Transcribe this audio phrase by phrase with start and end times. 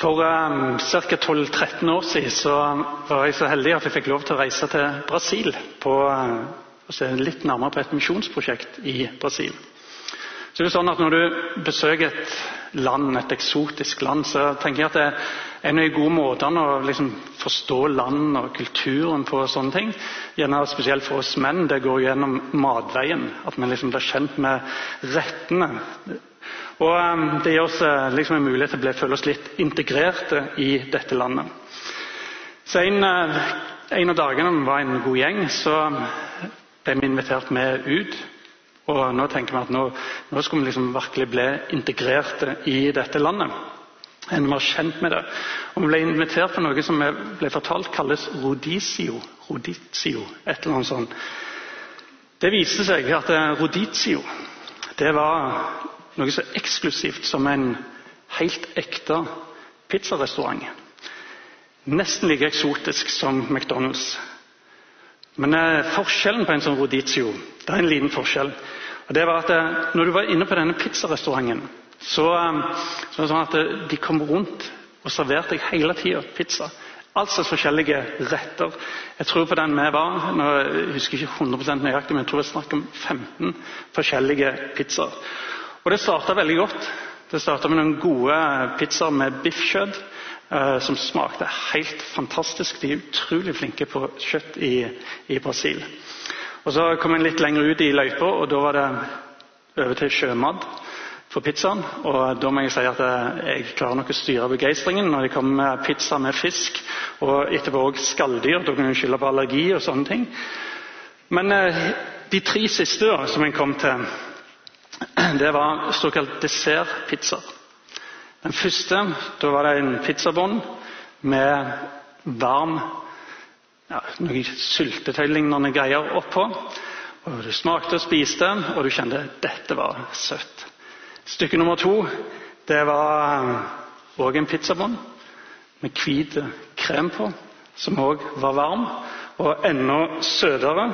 [0.00, 1.16] For um, ca.
[1.16, 2.54] 12-13 år siden så
[3.08, 6.38] var jeg så heldig at jeg fikk lov til å reise til Brasil på uh,
[6.88, 9.52] å se litt nærmere på et misjonsprosjekt i Brasil.
[10.54, 11.20] Så det er sånn at Når du
[11.66, 12.32] besøker et
[12.80, 16.64] land, et eksotisk land, så tenker jeg at det er en av de gode måtene
[16.64, 17.12] å liksom
[17.42, 19.44] forstå land og kulturen på.
[19.46, 19.92] sånne ting,
[20.40, 21.66] gjerne Spesielt for oss menn.
[21.68, 23.28] Det går gjennom matveien.
[23.44, 24.60] At vi liksom blir kjent med
[25.12, 25.70] rettene.
[26.80, 30.46] Og um, Det gir oss uh, liksom en mulighet til å føle oss litt integrerte
[30.64, 31.50] i dette landet.
[32.64, 33.40] Så En, uh,
[33.90, 35.76] en av dagene vi var en god gjeng, så
[36.84, 38.16] ble vi invitert med ut
[38.90, 39.82] og nå vi at nå,
[40.42, 43.52] skal vi liksom virkelig bli integrerte i dette landet.
[44.30, 45.20] Vi var kjent med det.
[45.74, 46.98] Og Vi ble invitert på noe som
[47.38, 49.20] ble fortalt kalles rodizio.
[49.48, 51.14] rodizio et eller annet sånt.
[52.40, 54.22] Det viste seg at eh, rodizio
[54.96, 55.89] det var
[56.20, 57.72] noe så eksklusivt som en
[58.38, 59.22] helt ekte
[59.90, 60.66] pizzarestaurant.
[61.90, 64.18] Nesten like eksotisk som McDonald's.
[65.40, 67.32] Men eh, forskjellen på en sånn rodizio
[67.64, 68.50] det er en liten forskjell.
[69.08, 71.62] Og det var at eh, Når du var inne på denne pizzarestauranten,
[72.00, 72.60] så, eh,
[73.10, 74.68] så var det sånn at de kom rundt
[75.00, 76.68] og serverte deg hele tida pizza.
[77.16, 77.98] Alt slags forskjellige
[78.30, 78.74] retter.
[79.18, 82.46] Jeg tror på den vi var, jeg husker ikke 100% nøyaktig, men jeg tror det
[82.46, 83.56] er snakk om 15
[83.96, 85.16] forskjellige pizzaer.
[85.84, 86.90] Og det starta veldig godt.
[87.30, 88.36] Det starta med noen gode
[88.80, 90.02] pizzaer med biffkjøtt.
[90.50, 92.80] Uh, som smakte helt fantastisk.
[92.82, 94.82] De er utrolig flinke på kjøtt i,
[95.30, 95.78] i Brasil.
[96.64, 98.86] Og Så kom en litt lenger ut i løypa, og da var det
[99.84, 100.66] over til sjømat
[101.30, 101.84] for pizzaen.
[102.02, 102.98] Og da må jeg si at
[103.46, 106.82] jeg klarer nok å styre begeistringen når det kommer med pizza med fisk,
[107.22, 108.64] og etterpå òg skalldyr.
[108.66, 110.26] Da kan du skylde på allergi og sånne ting.
[111.30, 111.80] Men eh,
[112.34, 114.02] de tre siste som en kom til,
[115.38, 117.38] det var såkalt dessertpizza.
[118.42, 119.00] Den første
[119.40, 120.60] da var det en pizzabånd
[121.20, 121.72] med
[122.40, 122.78] varm
[123.90, 126.44] ja, noe syltetøylignende greier oppå.
[127.28, 130.66] Og Du smakte og spiste, og du kjente dette var søtt.
[131.28, 132.06] Stykke nummer to
[132.68, 133.44] det var
[134.20, 134.96] òg en pizzabånd
[135.80, 136.36] med hvit
[136.76, 137.28] krem på,
[137.76, 138.86] som òg var varm.
[139.40, 140.86] Og enda søtere.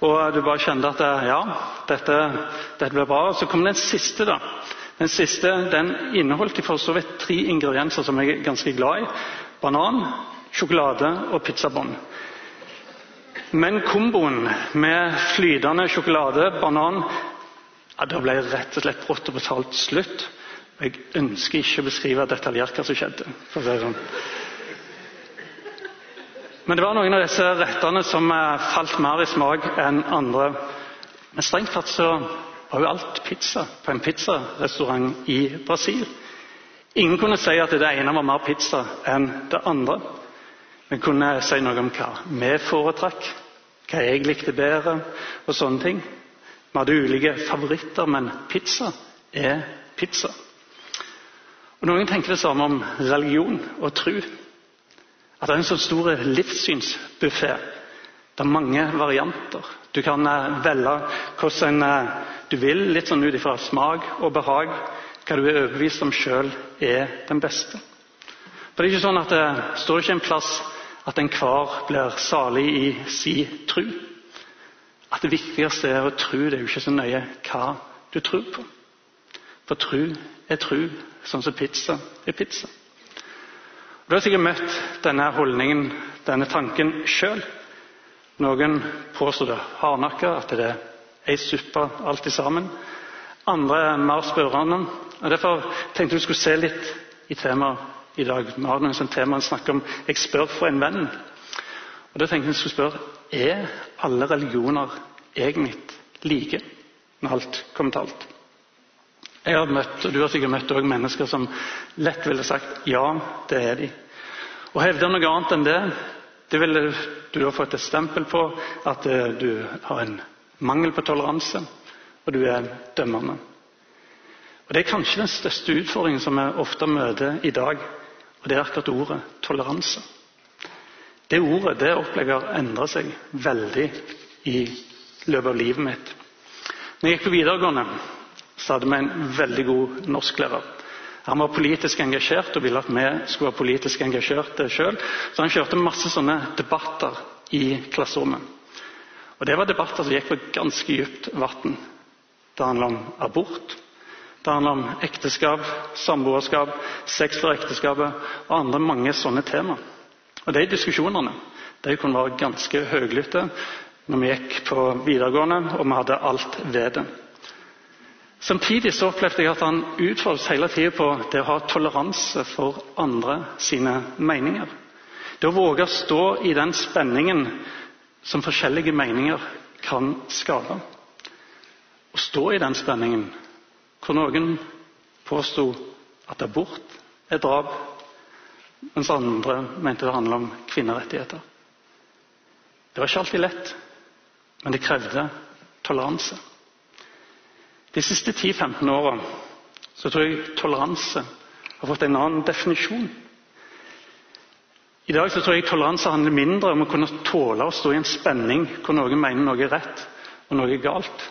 [0.00, 1.40] Du bare kjente at ja,
[1.88, 2.16] dette,
[2.80, 3.22] dette blir bra.
[3.30, 4.38] Og så kom den siste, da.
[4.98, 9.08] Den siste den inneholdt for så vidt tre ingredienser som jeg er ganske glad i.
[9.62, 10.02] Banan,
[10.54, 11.96] sjokolade og pizzabånd.
[13.54, 14.44] Men komboen
[14.78, 17.02] med flytende sjokolade, banan
[17.94, 20.24] ja, Da ble rett og slett brått og betalt slutt.
[20.82, 23.26] Jeg ønsker ikke å beskrive detaljert hva som skjedde.
[23.52, 23.94] for å si sånn.
[26.66, 30.46] Men det var noen av disse rettene som eh, falt mer i smak enn andre.
[31.34, 32.06] Men strengt tatt så
[32.70, 36.06] var jo alt pizza på en pizzarestaurant i Brasil.
[36.94, 38.80] Ingen kunne si at det ene var mer pizza
[39.12, 39.98] enn det andre.
[40.88, 43.28] Vi kunne si noe om hva vi foretrakk,
[43.90, 44.96] hva jeg likte bedre,
[45.44, 46.00] og sånne ting.
[46.00, 48.88] Vi hadde ulike favoritter, men pizza
[49.34, 49.66] er
[49.98, 50.32] pizza.
[51.82, 54.16] Og Noen tenker det samme om religion og tro.
[55.44, 57.50] At det er en så stor livssynsbuffé.
[58.32, 59.66] Det er mange varianter.
[59.92, 60.92] Du kan eh, velge
[61.36, 62.06] hvordan eh,
[62.48, 64.70] du vil, litt sånn ut ifra smak og behag.
[65.28, 66.48] Hva du er overbevist om sjøl
[66.80, 67.76] er den beste.
[68.72, 69.42] For Det er ikke sånn at det
[69.82, 70.48] står ikke en plass
[71.12, 73.34] at enhver blir salig i si
[73.68, 73.82] tru.
[75.12, 76.40] At det viktigste er å tro.
[76.40, 77.66] Det er jo ikke så nøye hva
[78.16, 78.64] du tror på.
[79.68, 80.06] For tru
[80.48, 80.88] er tru,
[81.28, 82.72] sånn som pizza er pizza.
[84.04, 85.86] Du har sikkert møtt denne holdningen,
[86.26, 87.38] denne tanken sjøl.
[88.44, 88.74] Noen
[89.16, 90.82] påstår det hardnakka, at det er
[91.32, 92.66] ei suppe alt sammen.
[93.48, 94.82] Andre er mer spørrende.
[95.24, 95.64] Derfor
[95.96, 98.52] tenkte jeg vi skulle se litt i temaet i dag.
[98.58, 101.08] Vi har noen tema å snakke om 'Jeg spør for en venn'.
[102.12, 102.98] Og Da tenkte jeg skulle spørre
[103.32, 103.66] er
[104.02, 104.88] alle religioner
[105.36, 105.74] egentlig
[106.22, 106.60] like,
[107.22, 108.33] når alt kommer til alt.
[109.44, 111.44] Jeg har møtt, og Du har sikkert møtt også mennesker som
[112.00, 113.04] lett ville sagt ja,
[113.50, 113.88] det er de.
[114.72, 115.80] Å hevde noe annet enn det,
[116.50, 116.84] det ville
[117.34, 118.40] du ha fått et stempel på
[118.88, 119.50] at eh, du
[119.84, 120.16] har en
[120.64, 121.60] mangel på toleranse,
[122.24, 123.36] og du er dømmende.
[124.64, 127.78] Og Det er kanskje den største utfordringen som vi ofte møter i dag.
[128.40, 130.00] Og det er akkurat ordet toleranse.
[131.28, 133.12] Det ordet det opplever jeg har endra seg
[133.44, 133.86] veldig
[134.48, 134.58] i
[135.28, 136.12] løpet av livet mitt.
[137.00, 137.84] Når jeg gikk på videregående,
[138.56, 140.64] så hadde vi en veldig god norsklærer.
[141.24, 144.98] Han var politisk engasjert og ville at vi skulle være politisk engasjerte sjøl.
[145.32, 147.16] Så han kjørte masse sånne debatter
[147.56, 148.42] i klasserommet.
[149.40, 151.78] Og Det var debatter som gikk på ganske dypt vann.
[152.56, 153.76] Det handla om abort,
[154.44, 155.60] Det handler om ekteskap,
[155.96, 156.68] samboerskap,
[157.08, 158.12] sex før ekteskapet
[158.48, 159.78] og andre mange sånne tema.
[160.46, 161.32] Og De diskusjonene
[161.82, 163.48] de kunne være ganske høylytte
[164.06, 167.04] når vi gikk på videregående og vi hadde alt ved det.
[168.44, 172.76] Samtidig så opplevde jeg at han utfordret hele tida på det å ha toleranse for
[173.00, 174.68] andre sine meninger.
[175.40, 177.40] Det å våge å stå i den spenningen
[178.24, 179.40] som forskjellige meninger
[179.86, 180.76] kan skape.
[180.76, 183.24] Å stå i den spenningen
[184.04, 184.58] hvor noen
[185.24, 185.70] påsto
[186.28, 187.00] at abort
[187.32, 187.72] er drap,
[188.92, 191.40] mens andre mente det handlet om kvinnerettigheter.
[192.92, 193.72] Det var ikke alltid lett,
[194.66, 195.30] men det krevde
[195.88, 196.36] toleranse.
[197.94, 199.18] De siste 10-15 åra
[200.04, 201.20] tror jeg toleranse
[201.78, 203.04] har fått en annen definisjon.
[205.06, 207.98] I dag så tror jeg toleranse handler mindre om å kunne tåle å stå i
[208.00, 210.02] en spenning hvor noen mener noe er rett
[210.48, 211.24] og noe er galt.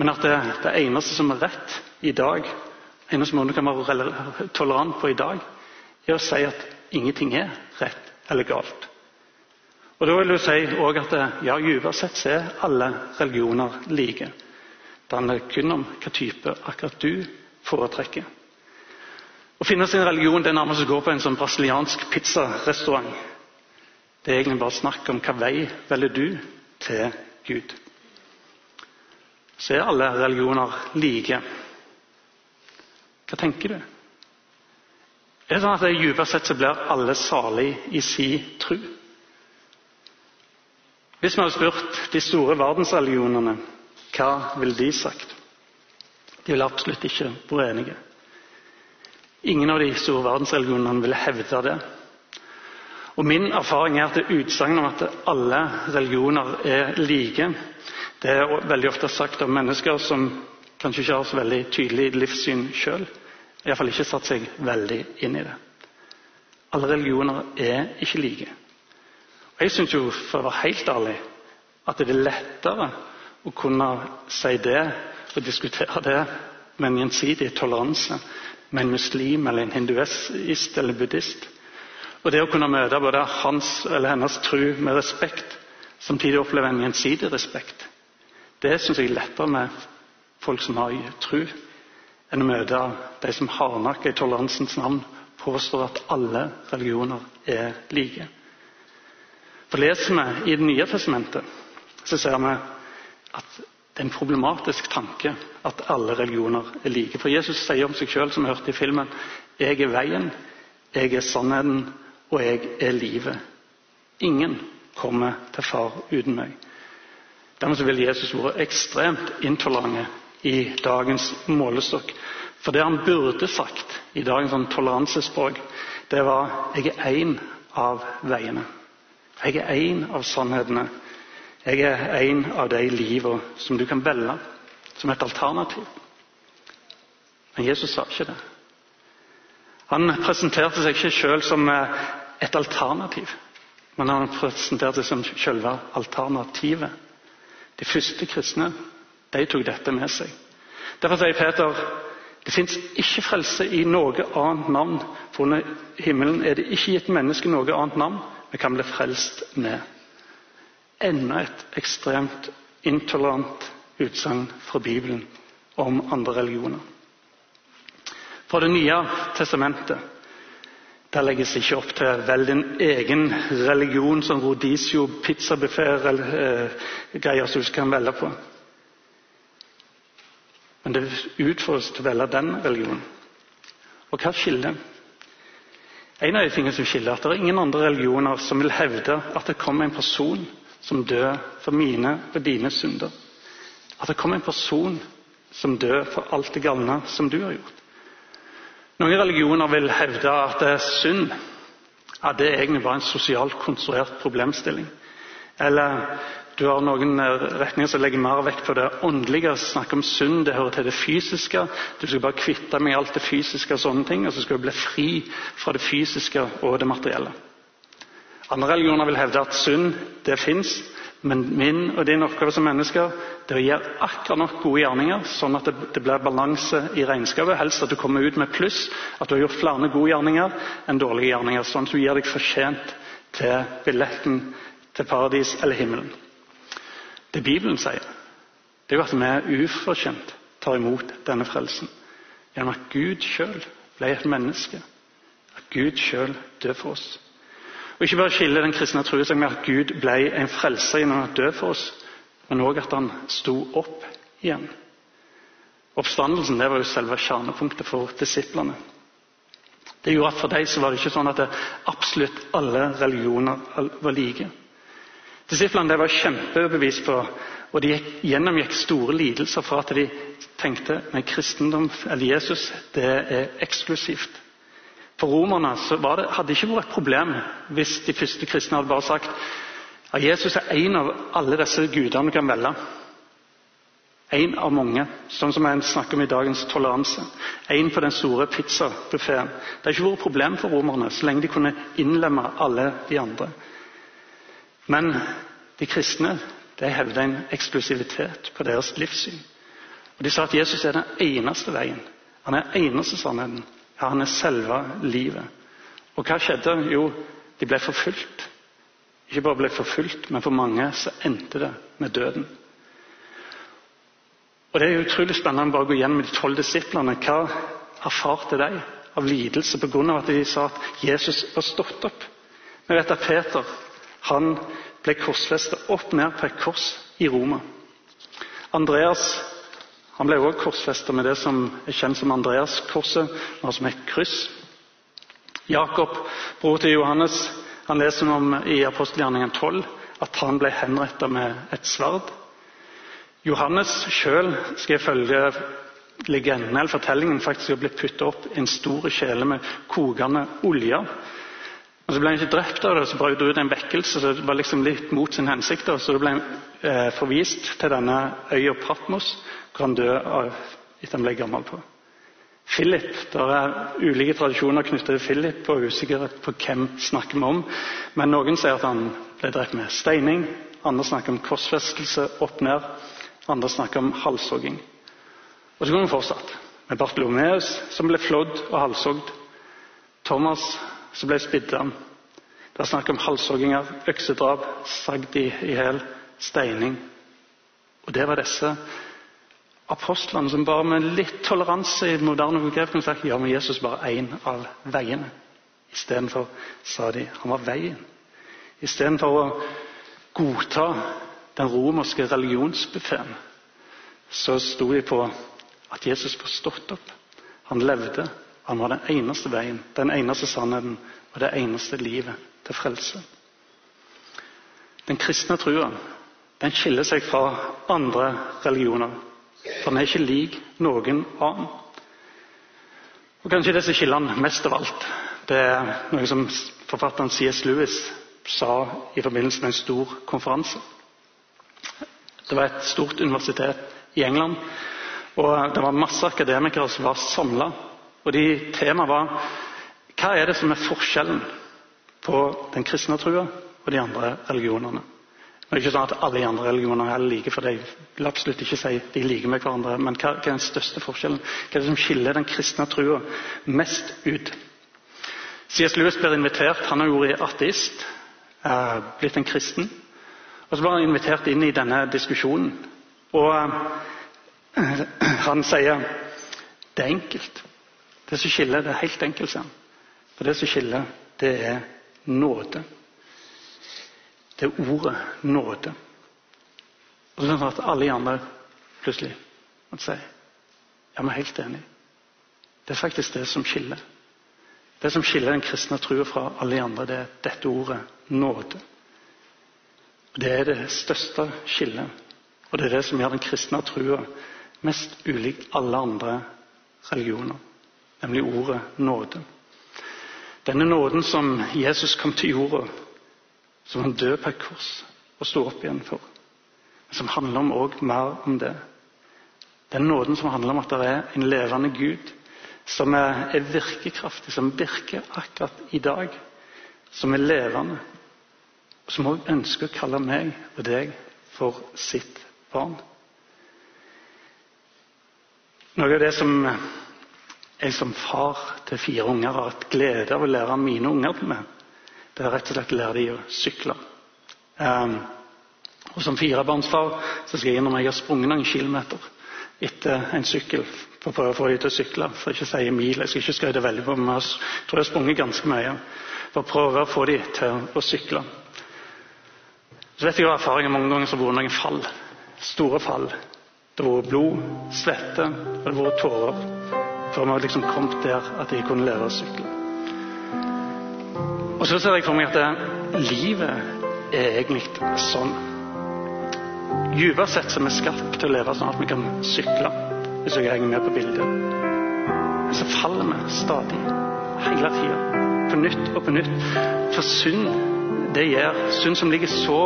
[0.00, 0.32] Men at det,
[0.64, 2.48] det eneste som er rett i dag,
[3.12, 5.44] eneste måten du kan være tolerant på i dag,
[6.06, 6.64] er å si at
[6.96, 7.52] ingenting er
[7.82, 8.88] rett eller galt.
[10.00, 12.90] Og Da vil du si også at ja, dypest sett så er alle
[13.20, 14.32] religioner like.
[15.06, 17.24] Det handler kun om hva type akkurat du
[17.66, 18.24] foretrekker.
[19.56, 23.08] Å finne sin religion det er nærmest å gå på en sånn brasiliansk pizzarestaurant.
[24.26, 26.26] Det er egentlig bare snakk om hva vei velger du
[26.82, 27.12] til
[27.46, 27.76] Gud
[29.58, 31.38] så er alle religioner like.
[33.26, 33.78] Hva tenker du?
[35.46, 38.28] Er det sånn at det dypest sett så blir alle salig i si
[38.60, 38.76] tru?
[41.22, 43.56] Hvis vi hadde spurt de store verdensreligionene,
[44.16, 45.34] hva ville de sagt?
[46.46, 47.96] De ville absolutt ikke vært enige.
[49.52, 51.76] Ingen av de store verdensreligionene ville hevde det.
[53.16, 55.60] Og Min erfaring er at utsagnet om at alle
[55.94, 57.46] religioner er like,
[58.22, 60.26] det er veldig ofte sagt av mennesker som
[60.80, 63.06] kanskje ikke har så veldig tydelig livssyn sjøl.
[63.66, 65.54] Iallfall ikke satt seg veldig inn i det.
[66.76, 68.48] Alle religioner er ikke like.
[69.56, 71.16] Og Jeg syns jo, for å være helt ærlig,
[71.88, 72.88] at det er lettere
[73.46, 73.86] å kunne
[74.32, 74.80] si det
[75.36, 76.20] og diskutere det
[76.80, 78.16] med en gjensidig toleranse
[78.74, 81.44] med en muslim eller en hinduist eller buddhist.
[82.24, 85.44] Og det å kunne møte både hans eller hennes tro med respekt,
[86.02, 87.86] samtidig oppleve en gjensidig respekt,
[88.64, 89.76] det syns jeg er lettere med
[90.42, 91.44] folk som har tro,
[92.32, 92.80] enn å møte
[93.22, 94.98] de som hardnakka i toleransens navn
[95.38, 98.26] påstår at alle religioner er like.
[99.70, 101.44] For Leser vi i Det nye testamentet,
[102.06, 102.56] så ser vi
[103.36, 103.56] at
[103.96, 105.32] det er en problematisk tanke
[105.64, 107.18] at alle religioner er like.
[107.18, 109.08] For Jesus sier om seg sjøl, som vi hørte i filmen,
[109.58, 110.30] 'Jeg er veien,
[110.94, 111.94] jeg er sannheten,
[112.30, 113.38] og jeg er livet'.
[114.20, 114.60] Ingen
[114.96, 116.52] kommer til far uten meg.
[117.60, 120.06] Dermed vil Jesus være ekstremt intolerant
[120.42, 122.12] i dagens målestokk.
[122.60, 125.60] For det han burde sagt i dagens sånn toleransespråk,
[126.10, 127.38] det var 'Jeg er én
[127.74, 128.64] av veiene'.
[129.44, 130.88] Jeg er én av sannhetene.
[131.66, 134.36] Jeg er en av de livene som du kan velge
[134.96, 135.82] som et alternativ.
[137.56, 138.36] Men Jesus sa ikke det.
[139.90, 141.98] Han presenterte seg ikke selv som eh,
[142.42, 143.30] et alternativ,
[143.98, 146.90] men han presenterte seg som selve alternativet.
[147.78, 148.70] De første kristne
[149.34, 150.30] de tok dette med seg.
[151.02, 151.82] Derfor sier Peter
[152.46, 155.00] det fins ikke frelse i noe annet navn,
[155.34, 155.66] for under
[155.98, 158.20] himmelen er det ikke gitt menneske noe annet navn
[158.52, 159.80] vi kan bli frelst med.
[160.98, 162.46] Enda et ekstremt
[162.88, 163.66] intolerant
[164.00, 165.26] utsagn fra Bibelen
[165.76, 166.78] om andre religioner.
[168.48, 168.96] Fra Det nye
[169.36, 169.98] testamentet
[171.12, 173.26] der legges det ikke opp til veldig en egen
[173.68, 176.32] religion som rodisio, pizzabuffé eller
[177.20, 178.30] eh, som du kan velge på.
[180.84, 181.04] Men det
[181.38, 183.00] utfordres til å velge den religionen.
[184.12, 184.76] Og hva skiller?
[186.20, 188.72] En av de tingene som skiller, er at det er ingen andre religioner som vil
[188.72, 190.44] hevde at det kommer en person
[190.86, 193.10] som dør for mine og dine synder.
[194.00, 195.00] At det kommer en person
[195.50, 197.82] som dør for alt det galne som du har gjort.
[199.00, 200.64] Noen religioner vil hevde at
[201.02, 201.28] synd
[202.24, 204.86] at det egentlig bare en sosialt konstruert problemstilling.
[205.60, 206.06] Eller
[206.56, 209.52] du har noen retninger som legger mer vekt på det åndelige.
[209.60, 211.66] Snakker om synd, det hører til det fysiske.
[212.00, 214.64] Du skal bare kvitte med alt det fysiske, og sånne ting, og så skal du
[214.64, 215.08] bli fri
[215.60, 217.34] fra det fysiske og det materielle.
[218.54, 219.94] Andre religioner vil hevde at synd
[220.26, 220.76] det fins,
[221.26, 223.10] men min og din oppgave som mennesker
[223.46, 227.58] det er å gjøre akkurat nok gode gjerninger, sånn at det, blir balanse i regnskapet.
[227.58, 228.84] Helst at du kommer ut med pluss,
[229.18, 230.56] at du har gjort flere gode gjerninger
[230.90, 231.66] enn dårlige gjerninger.
[231.66, 232.94] Sånn at du gir deg fortjent
[233.38, 234.40] til billetten
[234.96, 236.10] til paradis eller himmelen.
[237.34, 238.02] Det Bibelen sier,
[238.86, 241.90] det er jo at vi ufortjent tar imot denne frelsen.
[242.54, 243.58] Gjennom at Gud sjøl
[243.98, 244.78] ble et menneske.
[245.58, 247.16] At Gud sjøl døde for oss.
[247.98, 251.22] Og Ikke bare skiller den kristne tro seg med at Gud ble en frelser gjennom
[251.24, 251.84] å dø for oss,
[252.50, 254.04] men òg at han sto opp
[254.44, 254.66] igjen.
[255.96, 258.76] Oppstandelsen det var jo selve kjernepunktet for disiplene.
[260.04, 261.40] Det gjorde at For dem så var det ikke sånn at
[261.88, 263.64] absolutt alle religioner
[264.04, 264.46] var like.
[265.48, 267.16] Disiplene var kjempebevis på,
[267.72, 267.96] og de
[268.28, 270.04] gjennomgikk store lidelser for at de
[270.60, 274.42] tenkte at kristendom eller Jesus det er eksklusivt.
[275.20, 277.32] For romerne hadde det ikke vært et problem
[277.76, 279.30] hvis de første kristne hadde bare sagt
[280.12, 281.08] at Jesus er en av
[281.40, 282.72] alle disse gudene du kan velge.
[284.36, 287.22] En av mange, sånn som en snakker om i dagens toleranse.
[287.70, 289.48] En på den store pizzabuffeen.
[289.48, 293.20] Det har ikke vært et problem for romerne så lenge de kunne innlemme alle de
[293.22, 293.48] andre.
[294.90, 295.12] Men
[295.78, 296.36] de kristne
[296.80, 299.38] de hevder en eksklusivitet på deres livssyn.
[300.18, 302.00] Og De sa at Jesus er den eneste veien.
[302.44, 303.64] Han er den eneste sannheten.
[304.00, 305.44] Ja, han er selve livet.
[306.16, 306.74] Og hva skjedde?
[306.92, 307.08] Jo,
[307.60, 308.44] de ble forfulgt.
[309.30, 312.46] Ikke bare ble forfulgt, men for mange så endte det med døden.
[314.72, 317.14] Og Det er utrolig spennende bare å gå gjennom de tolv disiplene.
[317.24, 317.38] Hva
[318.04, 318.68] erfarte de
[319.16, 320.18] av lidelse pga.
[320.18, 322.24] at de sa at Jesus var stått opp?
[322.86, 323.64] Vi vet at Peter
[324.28, 324.56] han
[325.02, 327.60] ble korsfestet opp ned på et kors i Roma.
[328.72, 329.40] Andreas
[330.16, 334.46] han ble også korsfesta med det som er kjent som Andreaskorset, som et kryss.
[335.68, 336.14] Jakob,
[336.62, 337.36] bror til Johannes,
[337.86, 339.82] han leser om i apostelgjerningen 12
[340.24, 342.30] at han ble henrettet med et sverd.
[343.46, 345.40] Johannes sjøl skal ifølge
[346.32, 351.02] legenden eller fortellingen faktisk ha blitt puttet opp i en stor kjele med kokende olje.
[352.06, 354.20] Og Så ble han ikke drept av det, så brøt det ut en vekkelse.
[354.20, 355.90] så det var liksom litt mot sin hensikt.
[355.98, 356.42] Så ble han
[356.80, 358.18] eh, forvist til denne
[358.54, 359.32] øya Patmos,
[359.76, 360.52] kan dø av,
[361.00, 361.78] etter han ble gammel på.
[362.66, 367.60] Philip, Det er ulike tradisjoner knyttet til Philip og usikkerhet på hvem snakker vi om.
[368.18, 369.04] Men noen sier at han
[369.40, 370.42] ble drept med steining.
[370.82, 372.82] Andre snakker om korsfestelse opp ned.
[373.48, 374.80] Andre snakker om halshogging.
[375.78, 376.54] Og så kunne vi fortsatt
[376.88, 379.30] med Bartolomeus som ble flådd og halshogd.
[380.26, 380.64] Thomas
[381.14, 381.84] som ble spidda.
[382.74, 384.66] Det er snakk om halshogginger, øksedrap,
[385.04, 386.02] sagd i hjel,
[386.42, 386.98] steining.
[388.06, 388.74] Og det var disse
[389.92, 394.10] apostlene som bare med litt toleranse i moderne begrep kunne sagt ja, men Jesus bare
[394.10, 395.30] én av veiene.
[395.92, 396.48] Istedenfor
[396.84, 397.98] sa de han var veien.
[398.82, 399.44] Istedenfor å
[400.36, 400.86] godta
[401.56, 403.30] den romerske religionsbuffeen,
[404.28, 405.22] så sto de på
[405.94, 407.14] at Jesus var stått opp.
[407.70, 408.26] Han levde.
[408.66, 410.96] Han var den eneste veien, den eneste sannheten
[411.32, 412.34] og det eneste livet
[412.66, 413.20] til frelse.
[415.06, 415.92] Den kristne trua
[416.60, 417.44] den skiller seg fra
[417.92, 418.30] andre
[418.64, 419.12] religioner.
[419.82, 421.68] For den er ikke lik noen annen.
[423.44, 425.06] Og Kanskje det som skiller den mest av alt,
[425.46, 426.42] det er noe som
[426.90, 427.60] forfatteren C.S.
[427.66, 427.94] Lewis
[428.50, 428.72] sa
[429.18, 430.80] i forbindelse med en stor konferanse.
[432.46, 433.78] Det var et stort universitet
[434.18, 434.56] i England,
[435.38, 437.70] og det var masse akademikere som var samla.
[438.26, 438.44] Og de
[438.74, 439.30] Temaet var
[440.16, 441.42] hva er det som er forskjellen
[442.26, 442.38] på
[442.74, 445.02] den kristne trua og de andre religionene.
[445.66, 447.72] Det er ikke sånn at Alle andre religioner er like, for de
[448.16, 449.96] vil absolutt ikke si de liker med hverandre.
[449.98, 451.40] Men hva, hva, er den største forskjellen?
[451.42, 453.18] Hva er det som skiller den kristne trua
[453.66, 454.52] mest ut?
[455.66, 455.96] C.S.
[455.98, 456.84] Lewis blir invitert.
[456.90, 458.04] Han har vært ateist,
[458.62, 459.90] eh, blitt en kristen.
[460.70, 462.70] Og Så blir han invitert inn i denne diskusjonen.
[463.34, 463.50] Og
[464.78, 465.02] eh,
[465.50, 466.06] han sier
[466.96, 467.62] det er enkelt.
[468.30, 469.50] Det som skiller, det er helt enkelt.
[469.50, 469.74] sier han.
[470.38, 471.10] For det som skiller,
[471.42, 471.82] det er
[472.30, 472.84] nåde.
[474.58, 475.92] Er ordet nåde.
[477.36, 478.38] Og sånn at alle andre
[479.02, 479.34] plutselig
[479.90, 481.80] måtte si ja, vi er helt enig.
[482.84, 484.00] Det er faktisk det som skiller.
[485.00, 487.98] Det som skiller den kristne trua fra alle de andre, det er dette ordet
[488.28, 488.80] nåde.
[490.34, 492.10] Og Det er det største skillet.
[492.70, 494.20] Og det er det som gjør den kristne trua
[494.84, 496.40] mest ulik alle andre
[497.12, 497.56] religioner.
[498.22, 499.40] Nemlig ordet nåde.
[500.66, 502.86] Denne nåden som Jesus kom til jorda,
[503.86, 504.88] som han døde på et kors
[505.38, 506.22] og sto opp igjen for.
[507.14, 508.72] Som handler også mer om det.
[509.92, 512.32] Den nåden som handler om at det er en levende Gud
[512.86, 516.34] som er, er virkekraftig, som virker akkurat i dag.
[517.10, 517.98] Som er levende.
[519.06, 521.12] Og som også ønsker å kalle meg og deg
[521.54, 522.40] for sitt
[522.72, 522.96] barn.
[525.96, 530.50] Noe av det som jeg som far til fire unger har hatt glede av å
[530.50, 531.75] lære mine unger med.
[532.36, 533.94] Det er rett og slett å lære dem å sykle.
[534.76, 535.16] Um,
[536.16, 537.14] og Som firebarnsfar
[537.48, 539.18] så skal jeg innrømme jeg har sprunget noen kilometer.
[539.80, 540.84] etter en sykkel
[541.20, 542.28] for å prøve å få dem til å sykle.
[542.40, 543.18] For ikke å si mil.
[543.20, 544.38] Jeg skal ikke skryte veldig på meg.
[544.40, 545.92] Jeg tror jeg har sprunget ganske mye
[546.54, 548.40] for å prøve å få dem til å sykle.
[550.16, 552.00] Så vet jeg av erfaring mange ganger så har vært noen fall.
[552.72, 553.28] Store fall.
[553.96, 554.62] Det har vært blod,
[554.96, 556.62] svette og det har vært tårer.
[557.34, 559.85] Før vi har liksom kommet der at de kunne lære å sykle.
[561.86, 564.80] Og så ser jeg for meg at livet er egentlig
[565.22, 565.52] sånn.
[567.12, 569.92] Dypest sett så er vi skapt til å leve sånn at vi kan sykle,
[570.42, 571.44] hvis jeg henger med på bildet.
[571.46, 574.00] Men så faller vi stadig.
[574.64, 575.44] Hele tida.
[575.70, 576.50] På nytt og på nytt.
[577.14, 577.70] For synd,
[578.34, 579.78] det gjør Synd som ligger så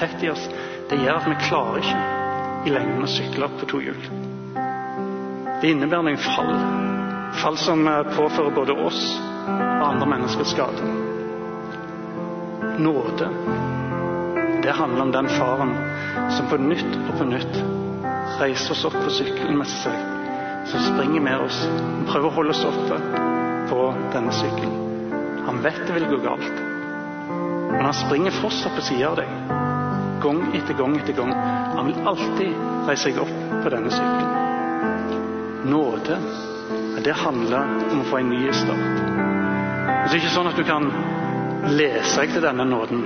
[0.00, 0.48] tett i oss,
[0.88, 2.00] det gjør at vi klarer ikke
[2.64, 4.00] i lengden å sykle på to hjul.
[4.56, 6.56] Det innebærer noen fall.
[7.44, 7.84] Fall som
[8.16, 11.01] påfører både oss og andre mennesker skade.
[12.78, 13.28] Nåde,
[14.62, 15.74] det handler om den faren
[16.30, 17.58] som på nytt og på nytt
[18.40, 19.98] reiser oss opp på sykkelen med seg,
[20.70, 21.58] som springer med oss,
[22.08, 22.96] prøver å holde oss oppe
[23.68, 23.82] på
[24.14, 25.12] denne sykkelen.
[25.44, 26.62] Han vet det vil gå galt,
[27.74, 29.36] men han springer fortsatt på siden av deg.
[30.24, 31.32] Gang etter gang etter gang.
[31.76, 32.56] Han vil alltid
[32.88, 33.36] reise seg opp
[33.66, 35.68] på denne sykkelen.
[35.68, 36.20] Nåde,
[37.04, 39.02] det handler om å få en ny start.
[40.06, 40.88] Det er ikke sånn at du kan
[41.70, 43.02] lese jeg til denne nåden.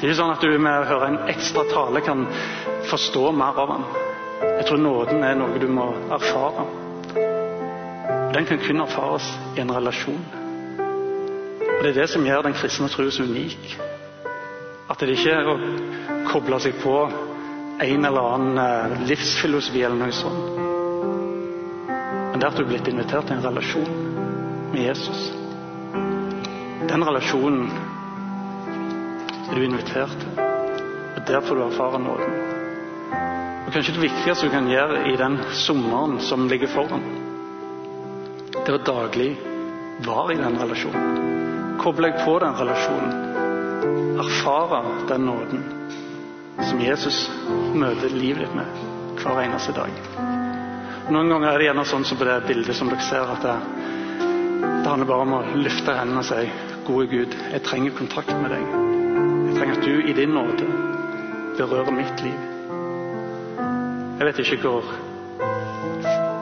[0.00, 2.22] Det er ikke sånn at du med å høre en ekstra tale kan
[2.88, 3.82] forstå mer av den.
[4.46, 6.64] Jeg tror nåden er noe du må erfare.
[8.32, 10.22] Den kan kun erfares i en relasjon.
[11.66, 13.76] Og Det er det som gjør den kristne tro så unik.
[14.90, 15.58] At det ikke er å
[16.30, 16.94] koble seg på
[17.80, 20.56] en eller annen livsfilosofi eller noe sånt.
[22.30, 23.92] Men det er at du er blitt invitert til en relasjon
[24.72, 25.39] med Jesus.
[26.88, 27.66] Den relasjonen
[29.50, 30.38] er du invitert til.
[31.16, 32.38] Og Der får du erfare nåden.
[33.66, 37.04] Og Kanskje det viktigste du kan gjøre i den sommeren som ligger foran,
[38.54, 39.28] det er å daglig
[40.06, 41.76] være i den relasjonen.
[41.80, 43.12] Koble deg på den relasjonen.
[44.24, 44.80] Erfare
[45.12, 45.62] den nåden
[46.64, 47.20] som Jesus
[47.76, 49.92] møter livet ditt med hver eneste dag.
[51.12, 53.54] Noen ganger er det gjerne sånn som på det bildet som dere ser, at det,
[54.64, 58.50] det handler bare om å løfte hendene og si Gode Gud, jeg trenger kontakt med
[58.50, 58.62] deg.
[59.46, 60.64] Jeg trenger at du i din nåde
[61.54, 62.40] berører mitt liv.
[64.18, 64.88] Jeg vet ikke hvor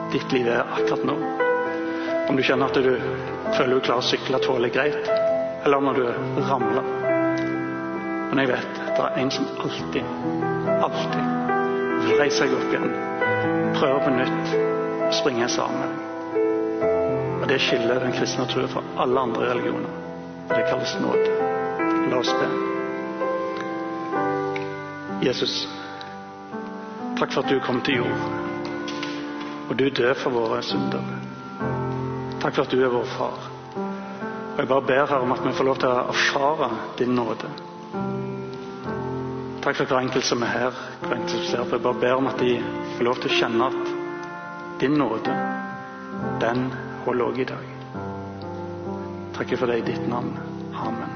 [0.09, 1.15] ditt liv er akkurat nå.
[2.31, 2.89] Om du kjenner at du
[3.59, 5.13] føler du klarer å sykle tålelig greit,
[5.67, 6.03] eller om du
[6.49, 6.91] ramler.
[8.31, 10.11] Men jeg vet at det er en som alltid,
[10.89, 11.23] alltid
[12.07, 12.99] vil reise seg opp igjen,
[13.77, 15.97] prøve på nytt springe sammen.
[17.37, 20.08] Og Det skiller den kristne troen fra alle andre religioner.
[20.49, 21.29] Og det kalles nåde.
[22.09, 22.47] La oss be.
[25.25, 25.67] Jesus,
[27.19, 28.21] takk for at du kom til jord.
[29.69, 31.03] Og du døde for våre synder.
[32.39, 33.49] Takk for at du er vår far.
[34.53, 37.51] Og Jeg bare ber her om at vi får lov til å erfare din nåde.
[39.61, 40.83] Takk for hver enkelt som er her.
[41.01, 41.75] hver enkelt som ser på.
[41.75, 42.55] Jeg bare ber om at de
[42.97, 43.95] får lov til å kjenne at
[44.79, 45.35] din nåde,
[46.39, 46.71] den
[47.05, 47.68] holder også i dag.
[49.39, 50.37] Takker for det i ditt navn.
[50.75, 51.08] Amen.